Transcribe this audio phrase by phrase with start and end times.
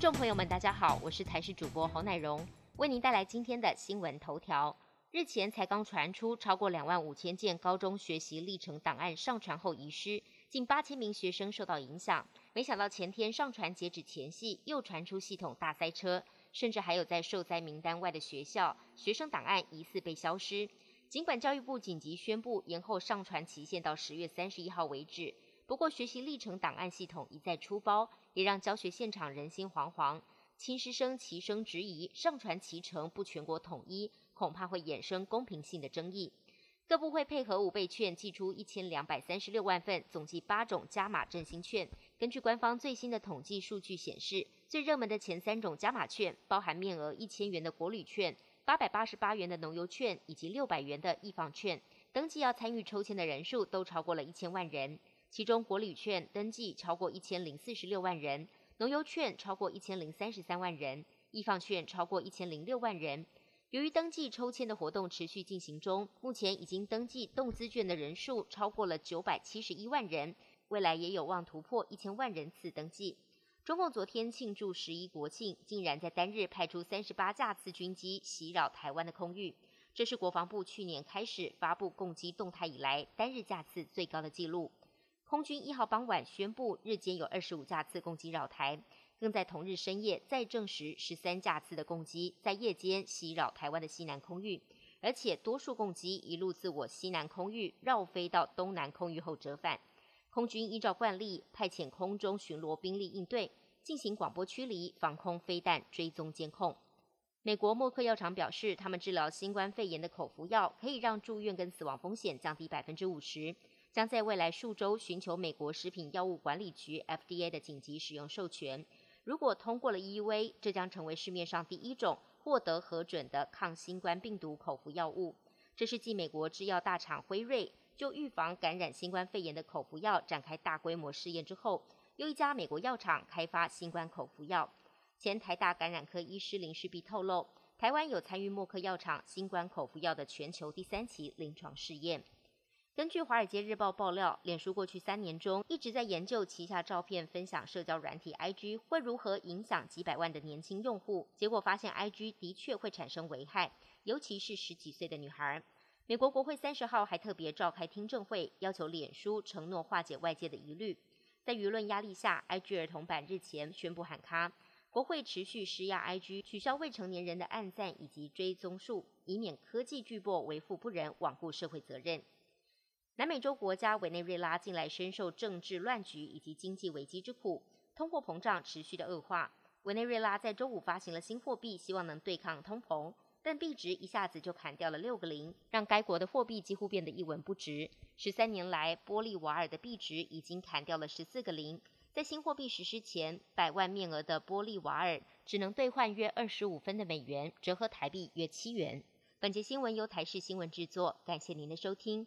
[0.00, 4.74] 众朋友们，大家好，我是台视主播侯乃荣，为您带来今天的新闻头条。
[5.10, 12.26] 日前才刚传出超过两万五千件高中学习历程档案上传后遗失，近八千名学生受到影响。
[12.54, 20.66] 没想到前天上传截止前夕，又传出系统大塞车，甚至还有在受灾名单外的学校，学生档案疑似被消失。
[21.10, 25.34] 尽管教育部紧急宣布延后上传期限到十月三十一号为止。
[25.70, 30.20] 不过，学习历程档案系统一再出包，也让教学现场人心惶惶。
[30.56, 36.32] 亲师生齐声质疑，上传齐成不全国统一，恐怕会衍生公平性的争议。
[36.88, 41.88] 各部会配合五倍券，寄出一千两百三十六万份，总计八种加码振兴券。
[42.18, 51.80] 根据官方最新的统计数据显示，最热门的前三种加码券，包含面额一千元的国旅券、八百八十八元的农游券以及六百元的易放券，
[52.12, 54.98] 登记要参与抽签的人数都超过了一千万人。
[55.30, 63.24] 其中国旅券登记超过一千零四十六万人，农游券超过一千零三十三万人，易放券超过一千零六万人。
[63.70, 70.34] 由于登记抽签的活动持续进行中，目前已经登记动资券的人数超过了九百七十一万人，
[70.66, 73.16] 未来也有望突破一千万人次登记。
[73.64, 79.54] 中共昨天庆祝十一国庆，竟然在单日派出三十八架次军机袭扰台湾的空域，
[79.94, 84.72] 这是国防部去年开始发布攻击动态以来单日架次最高的纪录。
[85.30, 88.76] 空军一号傍晚宣布，日间有二十五架次攻击扰台，
[89.20, 94.60] 更在同日深夜再证实十三架次的攻击在夜间袭扰台湾的西南空域，
[95.00, 99.78] 而且多数攻击一路自我西南空域绕飞到东南空域后折返。
[100.30, 103.52] 空军依照惯例派遣空中巡逻兵力应对，
[103.84, 106.76] 进行广播驱离、防空飞弹追踪监控。
[107.42, 113.54] 美国默克药厂表示，他们治疗新冠肺炎的口服药可以让住院跟死亡风险降低百分之五十。
[113.92, 118.86] 将在未来数周寻求美国食品药物管理局 FDA 的紧急使用授权。
[119.24, 125.34] 如果通过了 EUV，这将成为市面上第一种获得核准的抗新冠病毒口服药物。
[125.74, 131.82] 这是继美国制药大厂辉瑞就预防感染新冠肺炎的口服药展开大规模试验之后，
[132.16, 134.72] 又一家美国药厂开发新冠口服药。
[135.18, 137.46] 前台大感染科医师林世碧透露，
[137.76, 142.22] 台湾有参与默克药厂新冠口服药的全球第三期临床试验。
[143.00, 151.26] 根据《华尔街日报》爆料，脸书过去三年中一直在研究旗下照片分享社交软体 IG 会如何影响几百万的年轻用户。
[151.34, 153.72] 结果发现，IG 的确会产生危害，
[154.04, 155.62] 尤其是十几岁的女孩。
[156.06, 160.94] 美国国会三十号还特别召开听证会，要求脸书承诺化解外界的疑虑。
[161.42, 164.52] 在舆论压力下，IG 儿童版日前宣布喊卡，
[164.90, 172.22] 国会持续施压 IG 取消未成年人的暗赞以及追踪数，以免科技巨擘为富不仁，罔顾社会责任。
[173.20, 177.62] 南美洲国家委内瑞拉近来深受政治乱局以及经济危机之苦，
[177.94, 179.52] 通货膨胀持续的恶化。
[179.82, 187.90] 委内瑞拉在周五发行了新货币，希望能对抗通膨，但币值一下子就砍掉了六个零，让该国的货币几乎变得一文不值。
[188.16, 191.78] 十三年来，玻利瓦尔的币值已经砍掉了十四个零。
[192.14, 199.04] 在新货币实施前，百万面额的玻利瓦尔只能兑换约二十五分的美元，折合台币约七元。
[199.38, 202.26] 本节新闻由台视新闻制作，感谢您的收听。